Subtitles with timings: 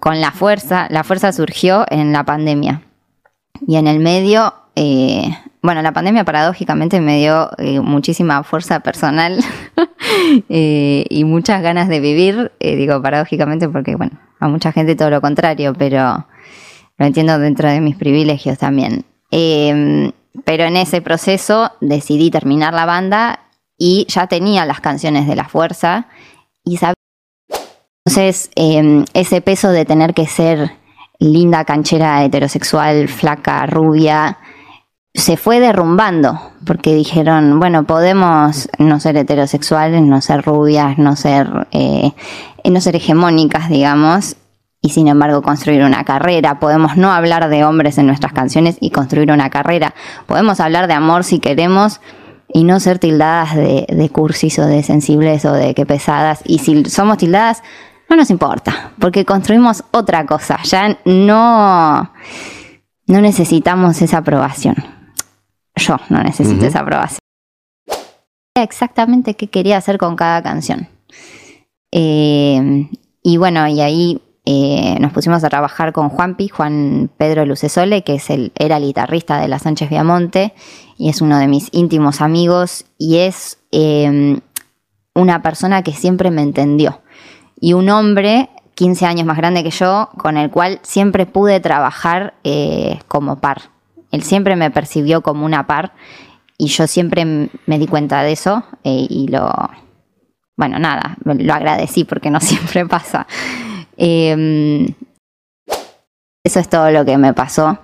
[0.00, 2.82] con la fuerza, la fuerza surgió en la pandemia.
[3.66, 5.28] Y en el medio, eh,
[5.62, 9.38] bueno, la pandemia paradójicamente me dio eh, muchísima fuerza personal
[10.48, 12.52] eh, y muchas ganas de vivir.
[12.60, 16.26] digo paradójicamente porque, bueno, a mucha gente todo lo contrario, pero
[16.96, 19.04] lo entiendo dentro de mis privilegios también.
[19.30, 20.12] Em,
[20.44, 23.40] pero en ese proceso decidí terminar la banda
[23.76, 26.06] y ya tenía las canciones de la fuerza
[26.64, 26.97] y sabía.
[28.08, 30.72] Entonces, em, ese peso de tener que ser
[31.18, 34.38] linda, canchera, heterosexual, flaca, rubia,
[35.12, 41.68] se fue derrumbando, porque dijeron, bueno, podemos no ser heterosexuales, no ser rubias, no ser,
[41.72, 42.12] eh,
[42.64, 44.36] no ser hegemónicas, digamos,
[44.80, 46.60] y sin embargo construir una carrera.
[46.60, 49.94] Podemos no hablar de hombres en nuestras canciones y construir una carrera.
[50.26, 52.00] Podemos hablar de amor si queremos
[52.50, 56.40] y no ser tildadas de, de cursis o de sensibles o de que pesadas.
[56.46, 57.62] Y si somos tildadas,
[58.08, 60.58] no nos importa, porque construimos otra cosa.
[60.64, 62.12] Ya no,
[63.06, 64.76] no necesitamos esa aprobación.
[65.76, 67.18] Yo no necesito esa aprobación.
[68.54, 70.88] Exactamente qué quería hacer con cada canción.
[71.92, 72.88] Eh,
[73.22, 78.14] y bueno, y ahí eh, nos pusimos a trabajar con Juanpi, Juan Pedro Lucesole, que
[78.14, 80.54] es el, era el guitarrista de la Sánchez Viamonte
[80.96, 84.40] y es uno de mis íntimos amigos y es em,
[85.14, 87.02] una persona que siempre me entendió.
[87.60, 92.34] Y un hombre 15 años más grande que yo, con el cual siempre pude trabajar
[92.44, 93.62] eh, como par.
[94.12, 95.92] Él siempre me percibió como una par
[96.56, 99.52] y yo siempre me di cuenta de eso eh, y lo,
[100.56, 103.26] bueno, nada, lo agradecí porque no siempre pasa.
[103.96, 104.86] Em,
[106.44, 107.78] eso es todo lo que me pasó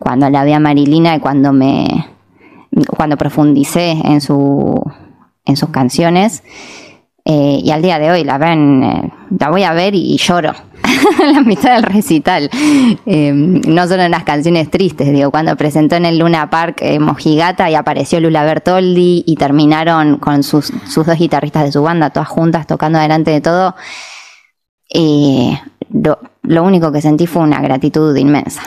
[0.00, 1.86] cuando la vi a Marilina y cuando me
[2.96, 4.82] cuando profundicé en su
[5.44, 6.42] en sus canciones
[7.24, 10.52] eh, y al día de hoy la ven eh, la voy a ver y, lloro
[11.32, 12.48] la mitad del recital
[13.06, 16.98] em, no solo en las canciones tristes digo cuando presentó en el Luna Park eh,
[16.98, 22.10] Mojigata y apareció Lula Bertoldi y terminaron con sus, sus dos guitarristas de su banda
[22.10, 23.74] todas juntas tocando delante de todo
[24.92, 25.56] y
[25.92, 28.62] lo, único que sentí fue una gratitud inmensa.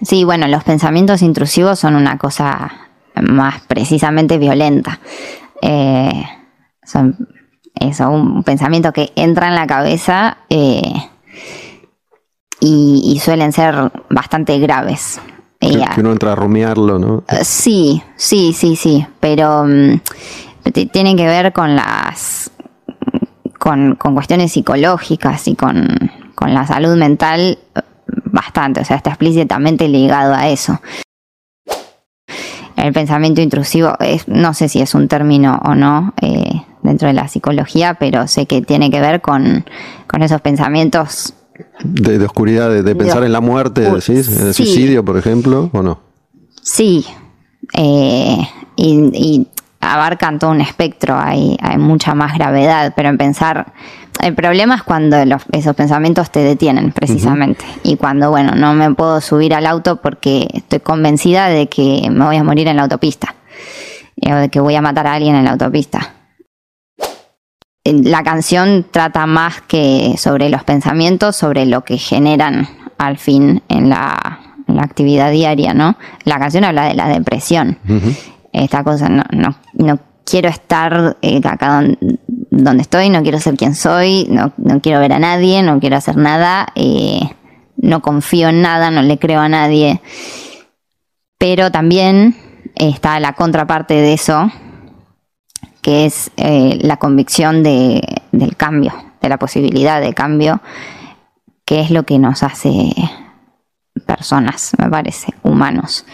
[0.00, 2.72] Sí, bueno, los pensamientos intrusivos son una cosa
[3.20, 5.00] más precisamente violenta.
[5.60, 6.24] Eh,
[6.88, 7.28] son
[7.74, 10.92] eso, un pensamiento que entra en la cabeza eh,
[12.60, 15.20] y, suelen ser bastante graves.
[15.60, 17.24] Que, uno entra a rumiarlo, ¿no?
[17.42, 19.98] sí, sí, sí, sí, pero um,
[20.92, 22.50] tienen que ver con las
[23.58, 26.10] con, cuestiones psicológicas y con,
[26.40, 27.58] la salud mental
[28.24, 30.80] bastante, o sea, está explícitamente ligado a eso.
[32.76, 37.14] El pensamiento intrusivo, es, no sé si es un término o no eh, dentro de
[37.14, 39.64] la psicología, pero sé que tiene que ver con,
[40.20, 41.34] esos pensamientos.
[41.84, 46.00] De, oscuridad, de, pensar en la muerte, decís, en el suicidio, por ejemplo, o no?
[46.62, 47.04] Sí,
[47.74, 48.38] eh,
[48.76, 49.46] y,
[49.80, 53.72] abarcan todo un espectro, hay, hay mucha más gravedad, pero en pensar,
[54.20, 55.16] el problema es cuando
[55.52, 60.48] esos pensamientos te detienen precisamente y cuando, bueno, no me puedo subir al auto porque
[60.52, 63.36] estoy convencida de que me voy a morir en la autopista
[64.20, 66.17] o de que voy a matar a alguien en la autopista.
[67.92, 72.68] La canción trata más que sobre los pensamientos, sobre lo que generan
[72.98, 74.40] al fin en la,
[74.80, 75.96] actividad diaria, ¿no?
[76.24, 77.78] La canción habla de la depresión
[78.52, 81.82] esta cosa, no, no, no quiero estar eh, acá
[82.50, 85.96] donde, estoy, no quiero ser quien soy, no, no quiero ver a nadie, no quiero
[85.96, 87.20] hacer nada, eh,
[87.76, 90.00] no confío en nada, no le creo a nadie.
[91.38, 92.36] Pero también
[92.74, 94.50] está la contraparte de eso,
[95.88, 100.60] que es eh, la convicción de, del cambio, de la posibilidad de cambio,
[101.64, 102.92] que es lo que nos hace
[104.04, 106.04] personas, me parece, humanos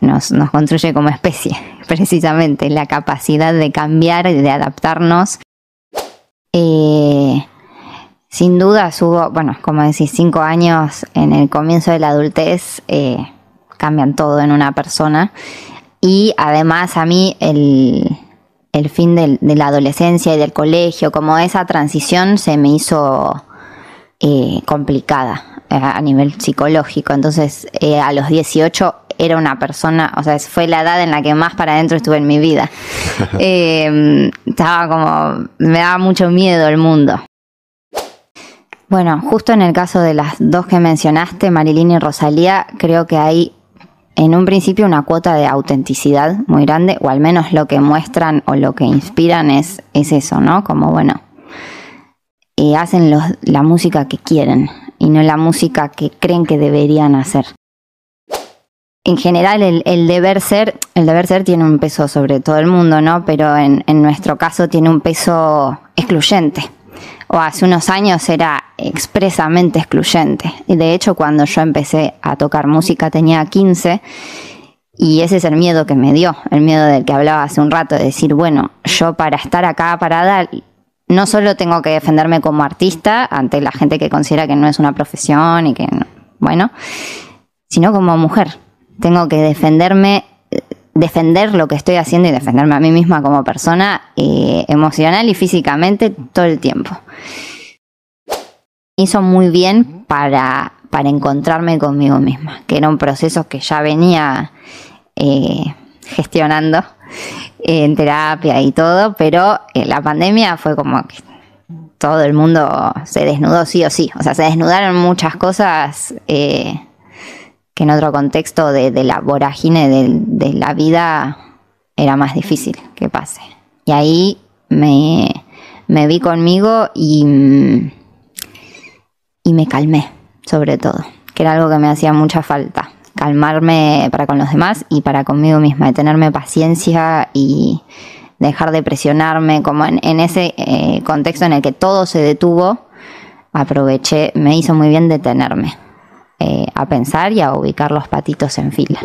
[0.00, 1.54] nos, nos construye como especie,
[1.86, 5.40] precisamente la capacidad de cambiar y de adaptarnos.
[6.54, 7.46] Eh,
[8.30, 13.18] sin duda hubo, bueno, como decís, cinco años en el comienzo de la adultez eh,
[13.76, 15.32] cambian todo en una persona.
[16.00, 18.18] Y además a mí el,
[18.74, 23.44] el fin de la adolescencia y del colegio, como esa transición se me hizo
[24.20, 27.14] eh, complicada a nivel psicológico.
[27.14, 27.66] Entonces
[28.02, 31.54] a los 18 era una persona, o sea, fue la edad en la que más
[31.54, 32.70] para adentro estuve en mi vida.
[33.38, 37.20] Eh, estaba como, me daba mucho miedo el mundo.
[38.88, 43.16] Bueno, justo en el caso de las dos que mencionaste, Marilyn y Rosalía, creo que
[43.16, 43.52] hay
[44.16, 48.42] en un principio una cuota de autenticidad muy grande, o al menos lo que muestran
[48.46, 50.64] o lo que inspiran es, es eso, ¿no?
[50.64, 51.22] Como bueno,
[52.56, 53.12] eh, hacen
[53.42, 57.46] la música que quieren y no la música que creen que deberían hacer.
[59.06, 63.02] En general, el, deber ser, el deber ser tiene un peso sobre todo el mundo,
[63.02, 63.26] ¿no?
[63.26, 66.62] Pero en, en nuestro caso tiene un peso excluyente.
[67.28, 70.52] O hace unos años era expresamente excluyente.
[70.66, 74.00] Y de hecho, cuando yo empecé a tocar música tenía 15
[74.96, 77.70] y ese es el miedo que me dio, el miedo del que hablaba hace un
[77.70, 80.48] rato, de decir, bueno, yo para estar acá parada,
[81.08, 84.78] no solo tengo que defenderme como artista ante la gente que considera que no es
[84.78, 85.88] una profesión y que,
[86.38, 86.70] bueno,
[87.68, 88.58] sino como mujer.
[89.00, 90.24] Tengo que defenderme,
[90.94, 95.34] defender lo que estoy haciendo y defenderme a mí misma como persona, eh, emocional y
[95.34, 96.98] físicamente todo el tiempo.
[98.96, 104.52] Hizo muy bien para para encontrarme conmigo misma, que era un proceso que ya venía
[105.16, 105.74] eh,
[106.06, 106.84] gestionando
[107.58, 111.16] en terapia y todo, pero eh, la pandemia fue como que
[111.98, 116.80] todo el mundo se desnudó sí o sí, o sea, se desnudaron muchas cosas eh,
[117.74, 121.38] que en otro contexto de, la vorágine de, la vida
[121.96, 123.40] era más difícil que pase.
[123.84, 124.38] Y ahí
[124.68, 125.28] me,
[125.88, 127.90] me vi conmigo y,
[129.42, 130.08] y me calmé
[130.46, 131.04] sobre todo,
[131.34, 135.24] que era algo que me hacía mucha falta, calmarme para con los demás y para
[135.24, 137.82] conmigo misma, de tenerme paciencia y
[138.38, 142.86] dejar de presionarme, como en, ese eh, contexto en el que todo se detuvo,
[143.52, 145.83] aproveché, me hizo muy bien detenerme
[146.44, 149.00] eh, a pensar y a ubicar los patitos en fila.